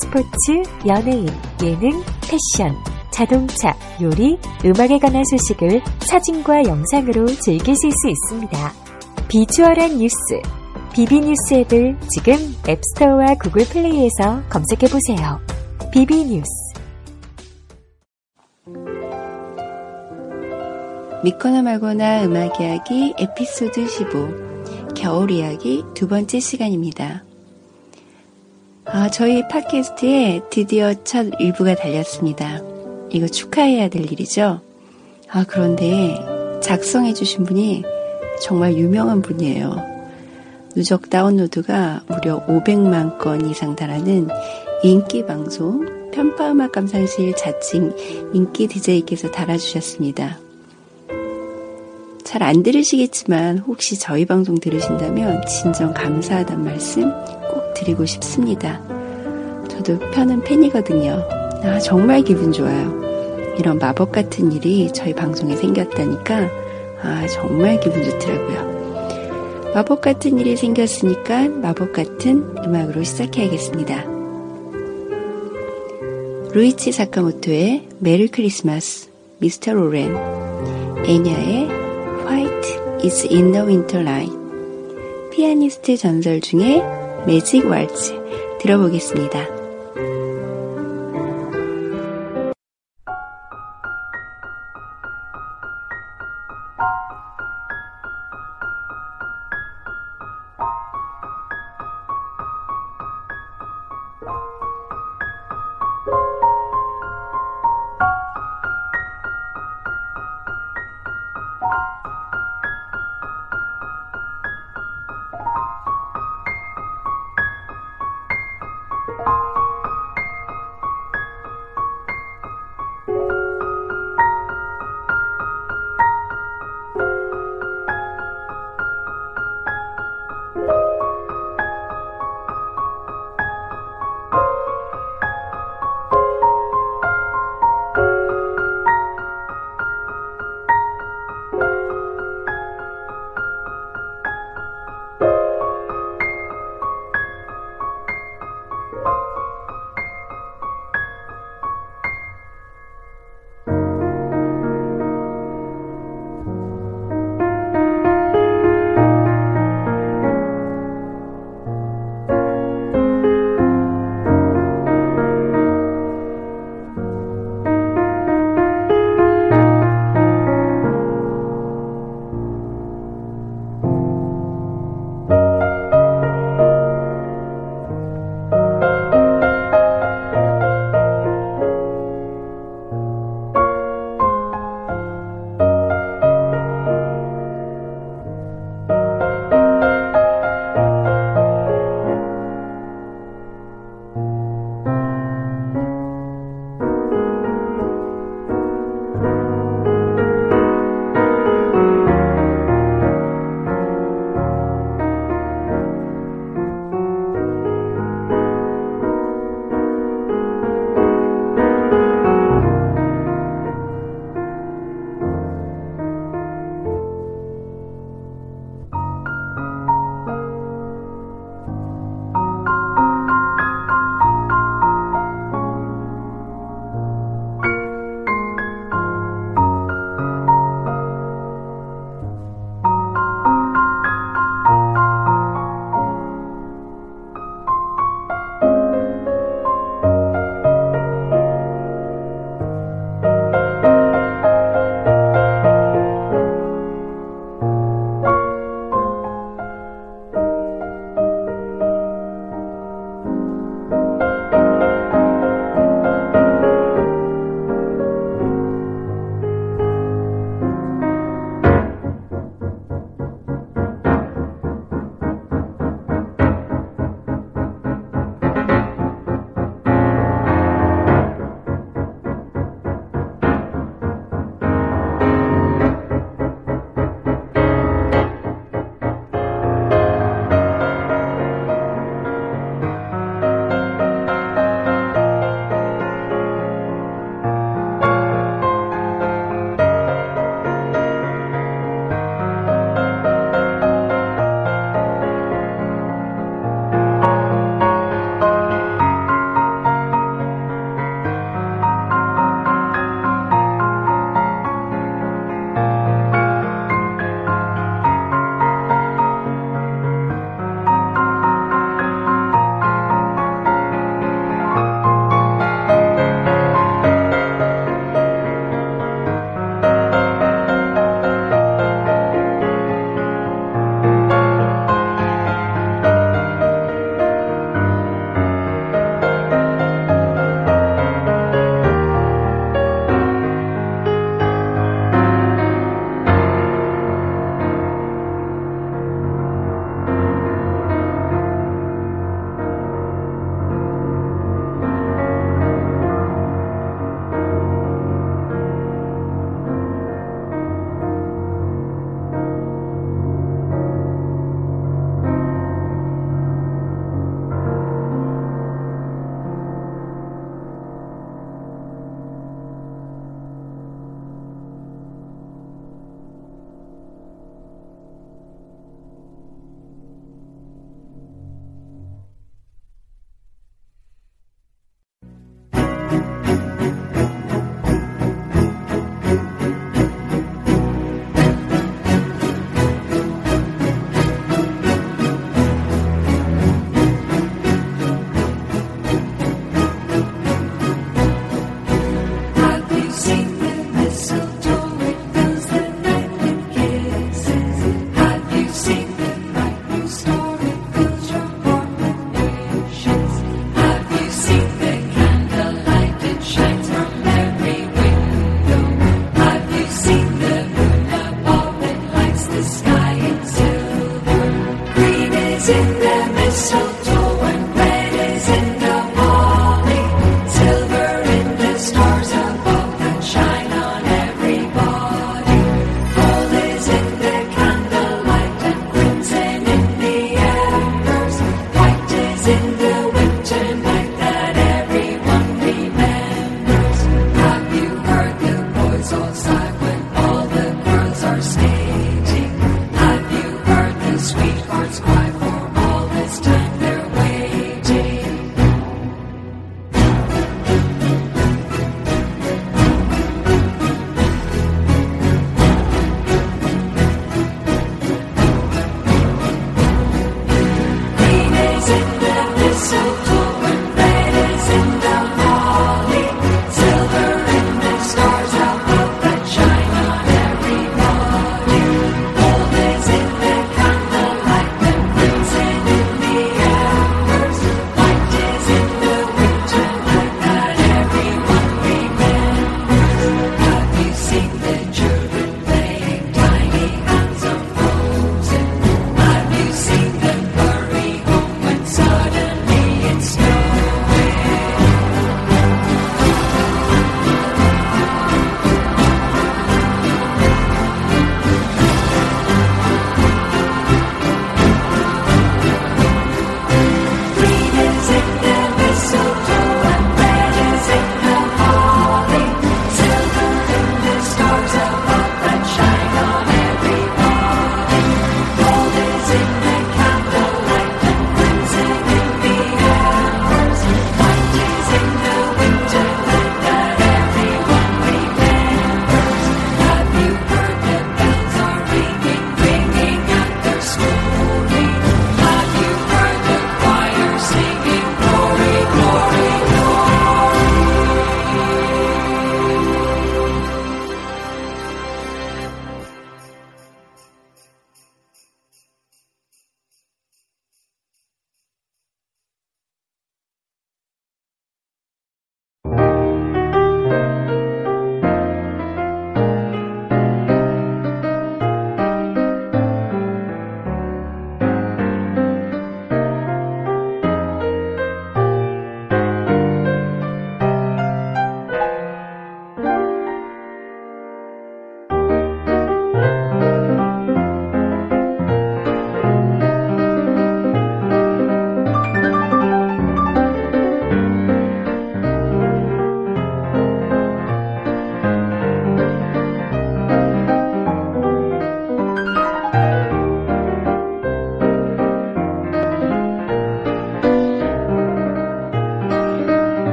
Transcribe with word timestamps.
스포츠, 0.00 0.62
연예인, 0.86 1.28
예능, 1.62 2.02
패션, 2.22 2.74
자동차, 3.10 3.76
요리, 4.00 4.38
음악에 4.64 4.98
관한 4.98 5.22
소식을 5.24 5.82
사진과 6.00 6.64
영상으로 6.64 7.26
즐기실 7.26 7.90
수 7.90 8.08
있습니다. 8.08 8.72
비주얼한 9.28 9.98
뉴스, 9.98 10.16
비비뉴스 10.92 11.54
앱을 11.54 11.98
지금 12.08 12.34
앱스토어와 12.68 13.34
구글 13.36 13.64
플레이에서 13.66 14.42
검색해보세요. 14.48 15.40
비비뉴스 15.92 16.48
믿거나 21.22 21.62
말거나 21.62 22.24
음악 22.24 22.60
이야기 22.60 23.14
에피소드 23.18 23.86
15 23.86 24.94
겨울 24.94 25.30
이야기 25.30 25.84
두 25.94 26.08
번째 26.08 26.40
시간입니다. 26.40 27.24
아, 28.92 29.08
저희 29.08 29.46
팟캐스트에 29.46 30.40
드디어 30.50 30.92
첫 31.04 31.28
일부가 31.38 31.76
달렸습니다. 31.76 32.60
이거 33.10 33.28
축하해야 33.28 33.88
될 33.88 34.10
일이죠? 34.10 34.60
아, 35.28 35.44
그런데 35.46 36.16
작성해주신 36.60 37.44
분이 37.44 37.84
정말 38.42 38.74
유명한 38.76 39.22
분이에요. 39.22 39.76
누적 40.74 41.08
다운로드가 41.08 42.02
무려 42.08 42.44
500만 42.46 43.18
건 43.18 43.48
이상 43.48 43.76
달하는 43.76 44.28
인기 44.82 45.24
방송 45.24 46.10
편파음악 46.10 46.72
감상실 46.72 47.36
자칭 47.36 47.94
인기 48.34 48.66
DJ께서 48.66 49.30
달아주셨습니다. 49.30 50.49
잘 52.30 52.44
안 52.44 52.62
들으시겠지만 52.62 53.58
혹시 53.58 53.98
저희 53.98 54.24
방송 54.24 54.60
들으신다면 54.60 55.44
진정 55.46 55.92
감사하단 55.92 56.62
말씀 56.62 57.10
꼭 57.50 57.74
드리고 57.74 58.06
싶습니다. 58.06 58.80
저도 59.68 59.98
편은 60.12 60.42
팬이거든요. 60.42 61.26
아, 61.64 61.80
정말 61.80 62.22
기분 62.22 62.52
좋아요. 62.52 62.94
이런 63.58 63.80
마법 63.80 64.12
같은 64.12 64.52
일이 64.52 64.92
저희 64.92 65.12
방송에 65.12 65.56
생겼다니까, 65.56 66.48
아, 67.02 67.26
정말 67.26 67.80
기분 67.80 68.00
좋더라고요. 68.04 69.72
마법 69.74 70.00
같은 70.00 70.38
일이 70.38 70.56
생겼으니까 70.56 71.48
마법 71.48 71.92
같은 71.92 72.44
음악으로 72.64 73.02
시작해야겠습니다. 73.02 74.04
루이치 76.52 76.92
사카모토의 76.92 77.88
메리 77.98 78.28
크리스마스, 78.28 79.08
미스터 79.38 79.72
로렌, 79.72 80.14
White 81.04 81.79
is 83.04 83.24
in 83.24 83.52
the 83.52 83.64
winter 83.64 84.02
line, 84.02 85.30
피아니스트 85.30 85.96
전설 85.96 86.40
중에 86.40 86.82
매직 87.26 87.66
왈츠 87.66 88.58
들어보겠습니다. 88.60 89.59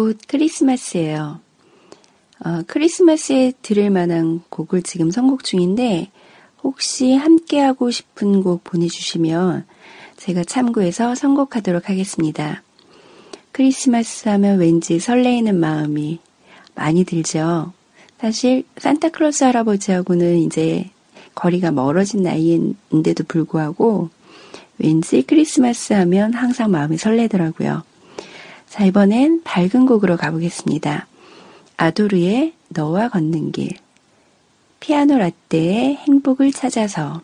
곧 0.00 0.16
크리스마스예요. 0.26 1.40
어, 2.42 2.62
크리스마스에 2.66 3.52
들을 3.60 3.90
만한 3.90 4.40
곡을 4.48 4.80
지금 4.80 5.10
선곡 5.10 5.44
중인데 5.44 6.10
혹시 6.62 7.12
함께 7.12 7.60
하고 7.60 7.90
싶은 7.90 8.42
곡 8.42 8.64
보내주시면 8.64 9.66
제가 10.16 10.44
참고해서 10.44 11.14
선곡하도록 11.14 11.90
하겠습니다. 11.90 12.62
크리스마스 13.52 14.30
하면 14.30 14.58
왠지 14.58 14.98
설레이는 14.98 15.60
마음이 15.60 16.18
많이 16.74 17.04
들죠. 17.04 17.74
사실 18.18 18.64
산타클로스 18.78 19.44
할아버지하고는 19.44 20.38
이제 20.38 20.88
거리가 21.34 21.72
멀어진 21.72 22.22
나이인데도 22.22 23.24
불구하고 23.28 24.08
왠지 24.78 25.20
크리스마스 25.20 25.92
하면 25.92 26.32
항상 26.32 26.70
마음이 26.70 26.96
설레더라고요. 26.96 27.89
자, 28.70 28.84
이번엔 28.84 29.42
밝은 29.42 29.84
곡으로 29.84 30.16
가보겠습니다. 30.16 31.08
아도르의 31.76 32.52
너와 32.68 33.08
걷는 33.08 33.50
길. 33.50 33.72
피아노 34.78 35.18
라떼의 35.18 35.96
행복을 35.96 36.52
찾아서. 36.52 37.20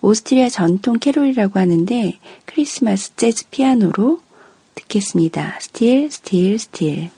오스트리아 0.00 0.48
전통 0.48 0.98
캐롤이라고 0.98 1.60
하는데 1.60 2.18
크리스마스 2.44 3.14
재즈 3.14 3.50
피아노로 3.50 4.20
듣겠습니다. 4.74 5.58
Still, 5.60 6.10
Still, 6.10 6.58
Still. 6.58 7.10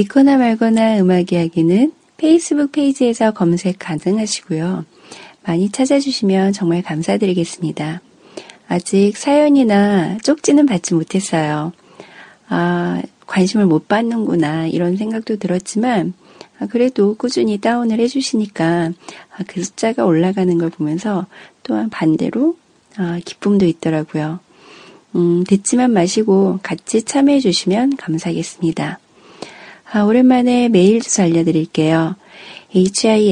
믿거나 0.00 0.38
말거나 0.38 0.98
음악 0.98 1.30
이야기는 1.30 1.92
페이스북 2.16 2.72
페이지에서 2.72 3.32
검색 3.32 3.78
가능하시고요. 3.78 4.86
많이 5.42 5.70
찾아주시면 5.70 6.54
정말 6.54 6.80
감사드리겠습니다. 6.80 8.00
아직 8.66 9.16
사연이나 9.18 10.16
쪽지는 10.22 10.64
받지 10.64 10.94
못했어요. 10.94 11.72
아, 12.48 13.02
관심을 13.26 13.66
못 13.66 13.88
받는구나, 13.88 14.68
이런 14.68 14.96
생각도 14.96 15.36
들었지만, 15.36 16.14
아, 16.58 16.66
그래도 16.66 17.14
꾸준히 17.16 17.58
다운을 17.58 18.00
해주시니까 18.00 18.92
아, 19.36 19.44
그 19.46 19.62
숫자가 19.62 20.06
올라가는 20.06 20.56
걸 20.56 20.70
보면서 20.70 21.26
또한 21.62 21.90
반대로 21.90 22.56
아, 22.96 23.20
기쁨도 23.22 23.66
있더라고요. 23.66 24.40
음, 25.16 25.44
듣지만 25.44 25.92
마시고 25.92 26.60
같이 26.62 27.02
참여해 27.02 27.40
주시면 27.40 27.96
감사하겠습니다. 27.96 28.98
아, 29.92 30.04
오랜만에 30.04 30.68
메일 30.68 31.00
주소 31.00 31.22
알려드릴게요. 31.22 32.14
hilly, 32.72 33.24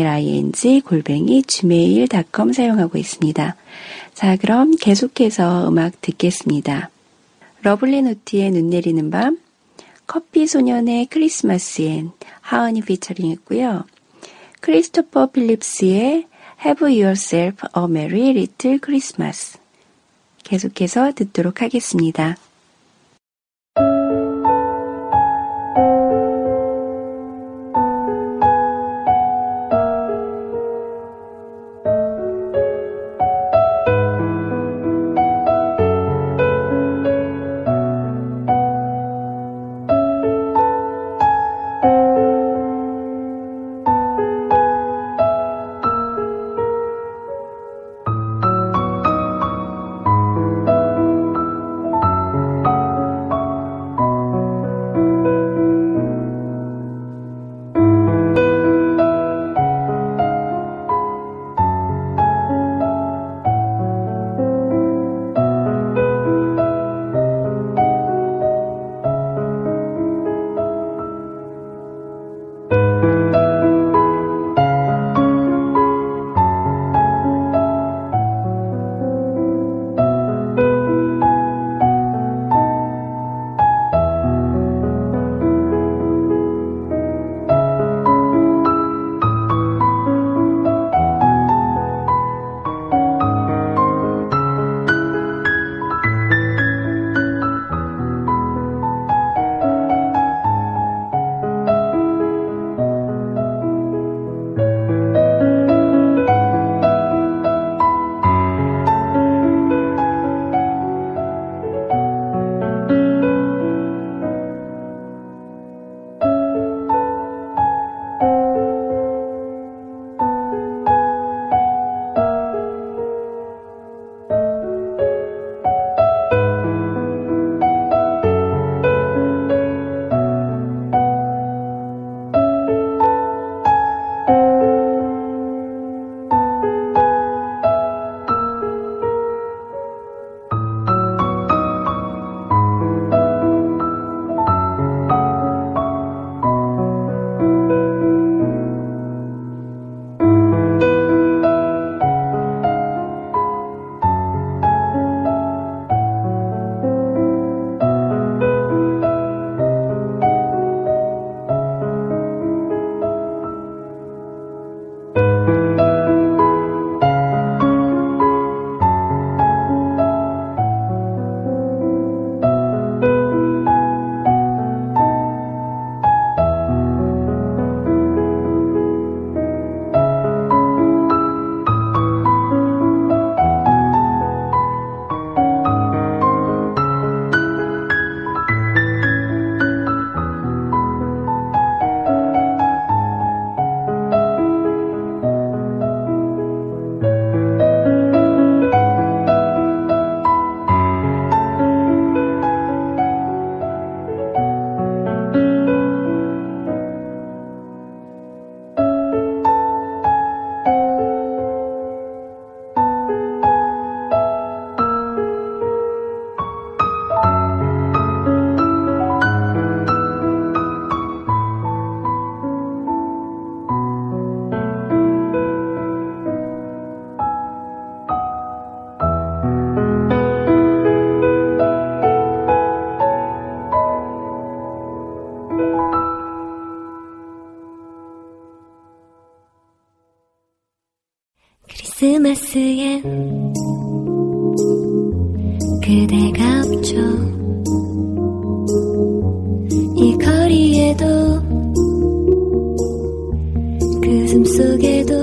healing, 0.00 0.82
골뱅이, 0.82 1.42
gmail.com 1.42 2.52
사용하고 2.52 2.96
있습니다. 2.96 3.56
자, 4.14 4.36
그럼 4.36 4.76
계속해서 4.76 5.68
음악 5.68 6.00
듣겠습니다. 6.00 6.90
러블리 7.62 8.02
노티의 8.02 8.52
눈 8.52 8.70
내리는 8.70 9.10
밤, 9.10 9.38
커피 10.06 10.46
소년의 10.46 11.06
크리스마스엔 11.06 12.12
하은이 12.40 12.82
피처링 12.82 13.32
했고요. 13.32 13.84
크리스토퍼 14.60 15.32
필립스의 15.32 16.26
Have 16.64 17.02
Yourself 17.02 17.66
a 17.76 17.84
Merry 17.84 18.30
Little 18.30 18.78
Christmas 18.80 19.58
계속해서 20.44 21.12
듣도록 21.16 21.62
하겠습니다. 21.62 22.36
크리 25.78 26.07
그 254.08 254.26
숨속에도 254.28 255.17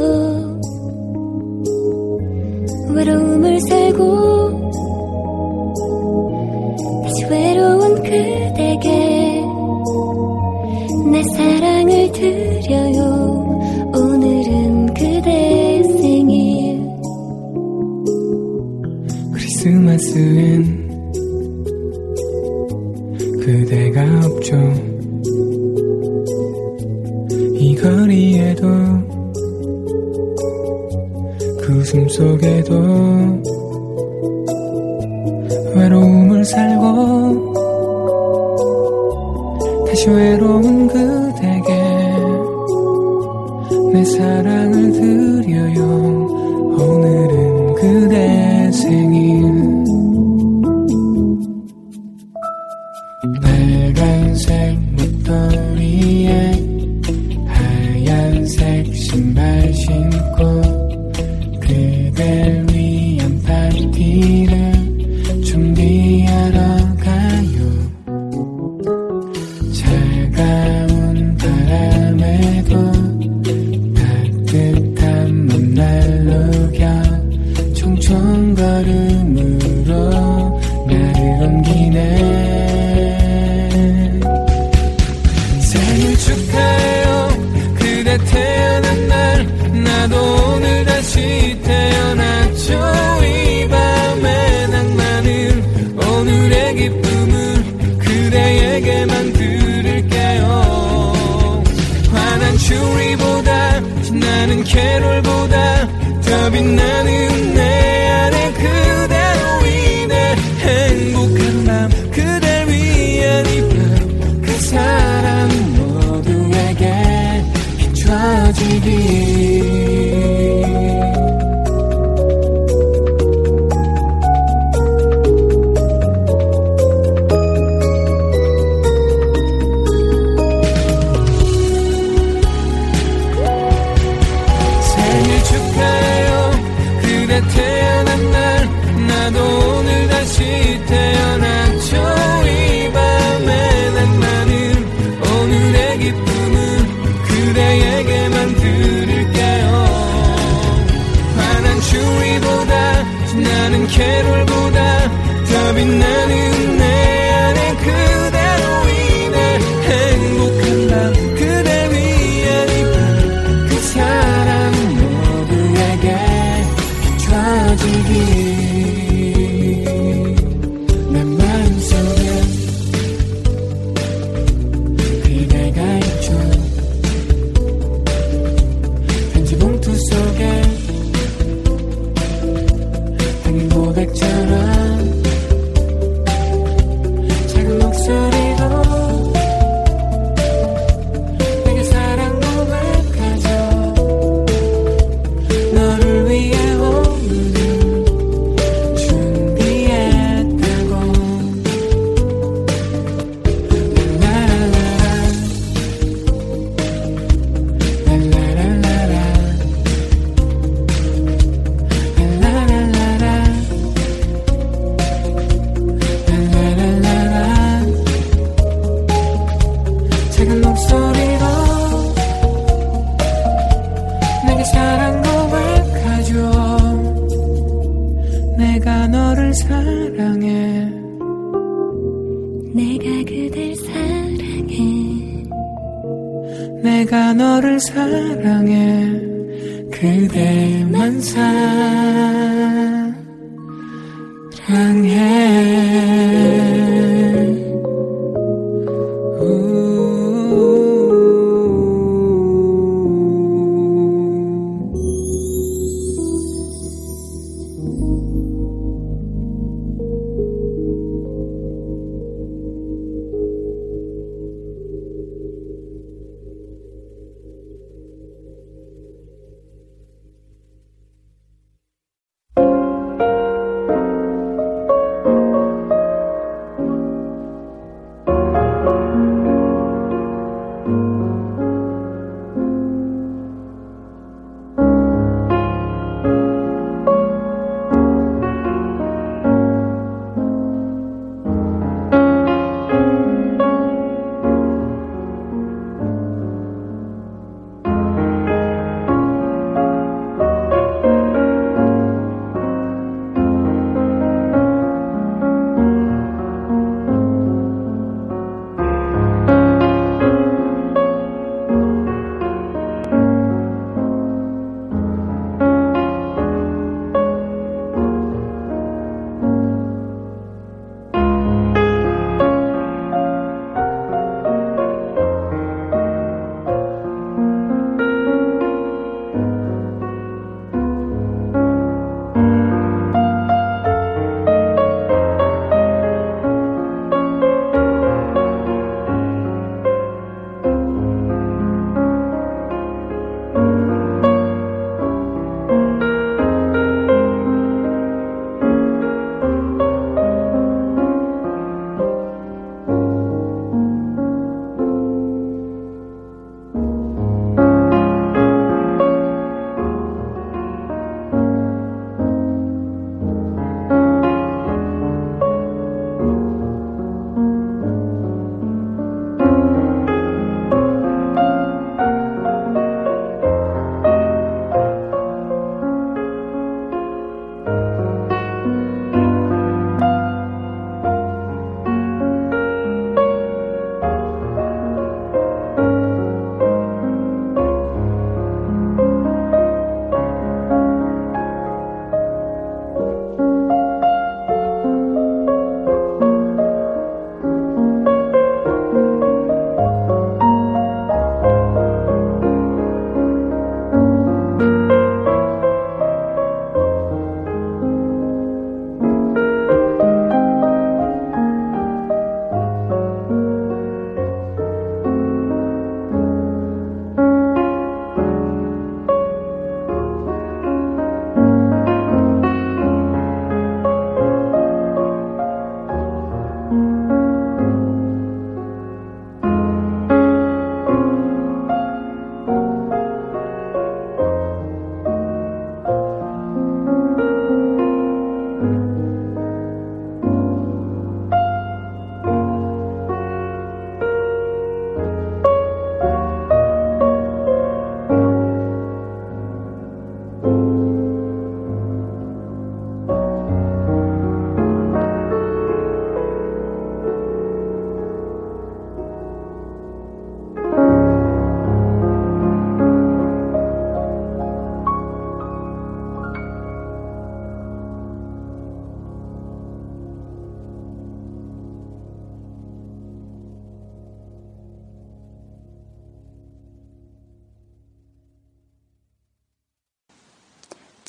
비춰 167.86 168.35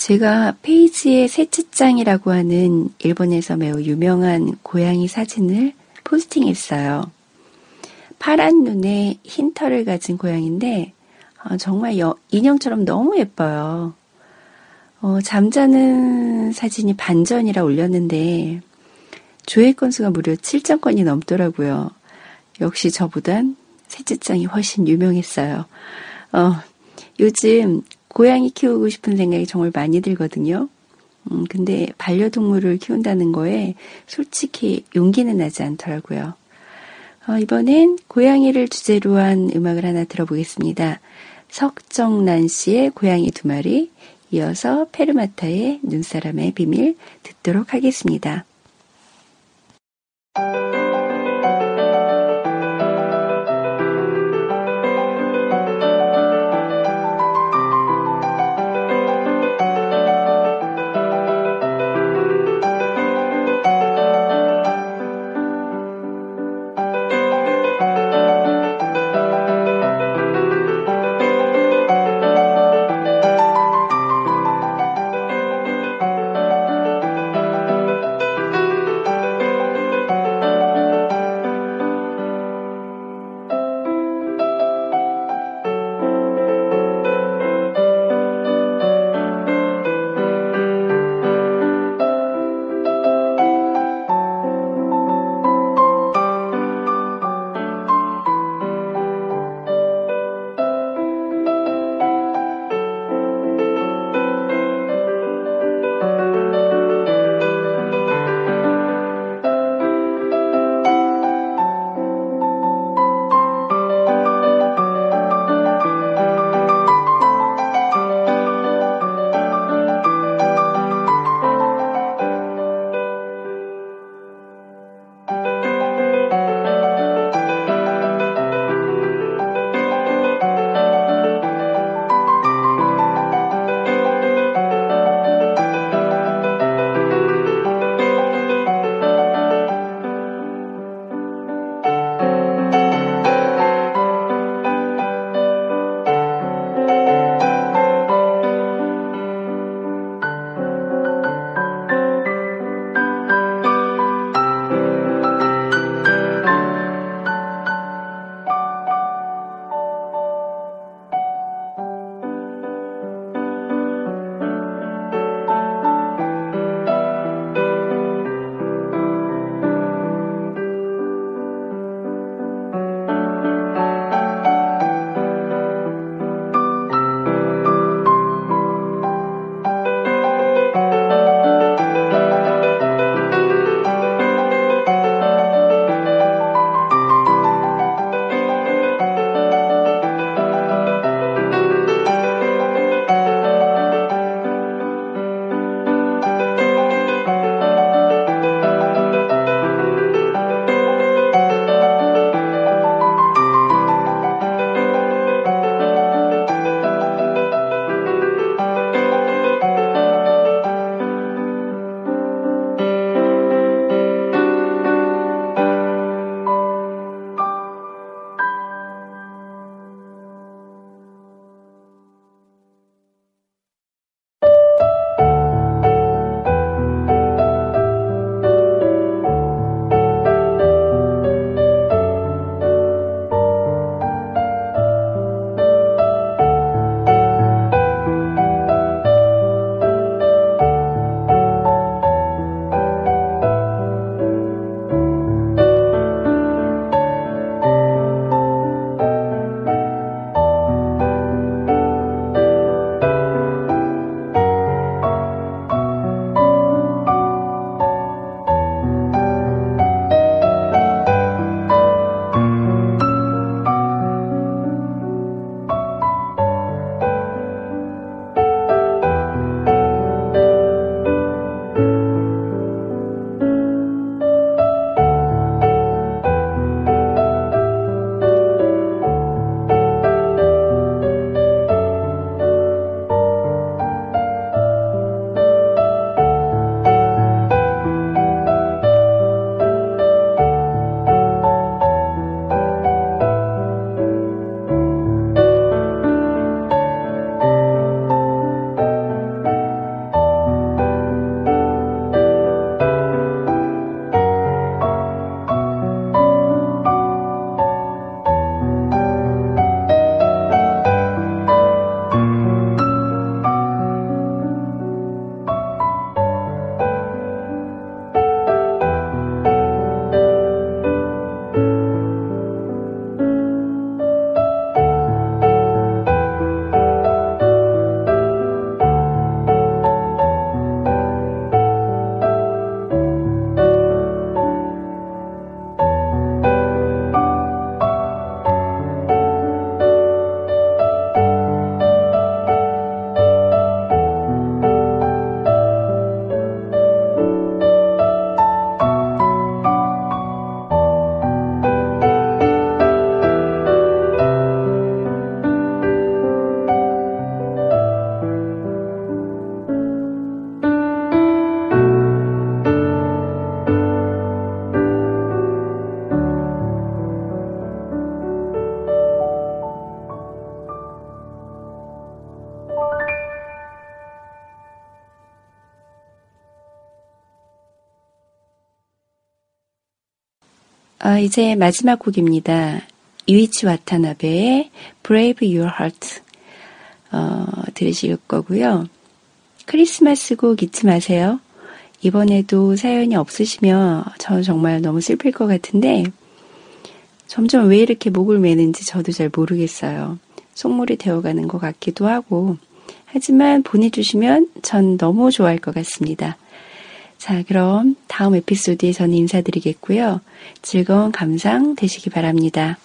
제가 0.07 0.55
페이지의 0.63 1.27
세츠짱이라고 1.27 2.31
하는 2.31 2.91
일본에서 3.01 3.57
매우 3.57 3.81
유명한 3.83 4.57
고양이 4.63 5.09
사진을 5.09 5.73
포스팅했어요. 6.05 7.11
파란 8.21 8.63
눈에 8.63 9.19
흰 9.25 9.53
털을 9.53 9.85
가진 9.85 10.17
고양인데 10.17 10.93
어, 11.43 11.57
정말 11.57 11.99
여, 11.99 12.15
인형처럼 12.31 12.85
너무 12.85 13.19
예뻐요. 13.19 13.95
어, 15.01 15.19
잠자는 15.25 16.53
사진이 16.53 16.95
반전이라 16.95 17.65
올렸는데 17.65 18.61
조회 19.45 19.73
건수가 19.73 20.11
무려 20.11 20.35
7천 20.35 20.81
건이 20.83 21.03
넘더라고요. 21.03 21.91
역시 22.61 22.93
저보단 22.93 23.57
셋째짱이 23.89 24.45
훨씬 24.45 24.87
유명했어요. 24.87 25.65
어, 26.31 26.53
요즘 27.19 27.83
고양이 28.17 28.49
키우고 28.49 28.89
싶은 28.89 29.19
생각이 29.19 29.47
정말 29.47 29.71
많이 29.75 30.01
들거든요. 30.01 30.71
음, 31.31 31.45
근데 31.51 31.87
반려동물을 31.99 32.79
키운다는 32.79 33.31
거에 33.33 33.75
솔직히 34.07 34.87
용기는 34.97 35.37
나지 35.37 35.63
않더라고요. 35.63 36.33
어, 37.29 37.39
이번엔 37.39 37.99
고양이를 38.09 38.69
주제로 38.69 39.17
한 39.17 39.51
음악을 39.55 39.85
하나 39.85 40.05
들어보겠습니다. 40.05 40.99
석정란 41.51 42.49
씨의 42.49 42.93
고양이 42.95 43.31
두 43.33 43.49
마리, 43.49 43.91
이어서 44.31 44.87
페르마타의 44.93 45.81
눈사람의 45.83 46.53
비밀 46.53 46.97
듣도록 47.23 47.75
하겠습니다. 47.75 48.47
아, 381.17 381.19
이제 381.19 381.55
마지막 381.55 381.99
곡입니다. 381.99 382.83
이위치 383.25 383.65
와타나베의 383.65 384.71
Brave 385.03 385.49
Your 385.49 385.73
Heart 385.75 386.21
어, 387.11 387.47
들으실 387.73 388.19
거고요. 388.29 388.87
크리스마스 389.65 390.37
곡 390.37 390.63
잊지 390.63 390.85
마세요. 390.85 391.41
이번에도 392.03 392.77
사연이 392.77 393.17
없으시면 393.17 394.05
저 394.19 394.43
정말 394.43 394.83
너무 394.83 395.01
슬플 395.01 395.33
것 395.33 395.47
같은데 395.47 396.05
점점 397.27 397.71
왜 397.71 397.79
이렇게 397.79 398.11
목을 398.11 398.39
매는지 398.39 398.85
저도 398.85 399.11
잘 399.11 399.31
모르겠어요. 399.35 400.19
속물이 400.53 400.99
되어가는 400.99 401.49
것 401.49 401.59
같기도 401.59 402.09
하고 402.09 402.59
하지만 403.07 403.63
보내주시면 403.63 404.51
전 404.61 404.99
너무 404.99 405.31
좋아할 405.31 405.57
것 405.61 405.75
같습니다. 405.77 406.37
자, 407.27 407.43
그럼 407.49 407.97
다음 408.07 408.37
에피소드에 408.37 408.93
저는 408.93 409.13
인사드리겠고요. 409.15 410.21
즐거운 410.63 411.11
감상 411.11 411.75
되시기 411.75 412.09
바랍니다. 412.09 412.79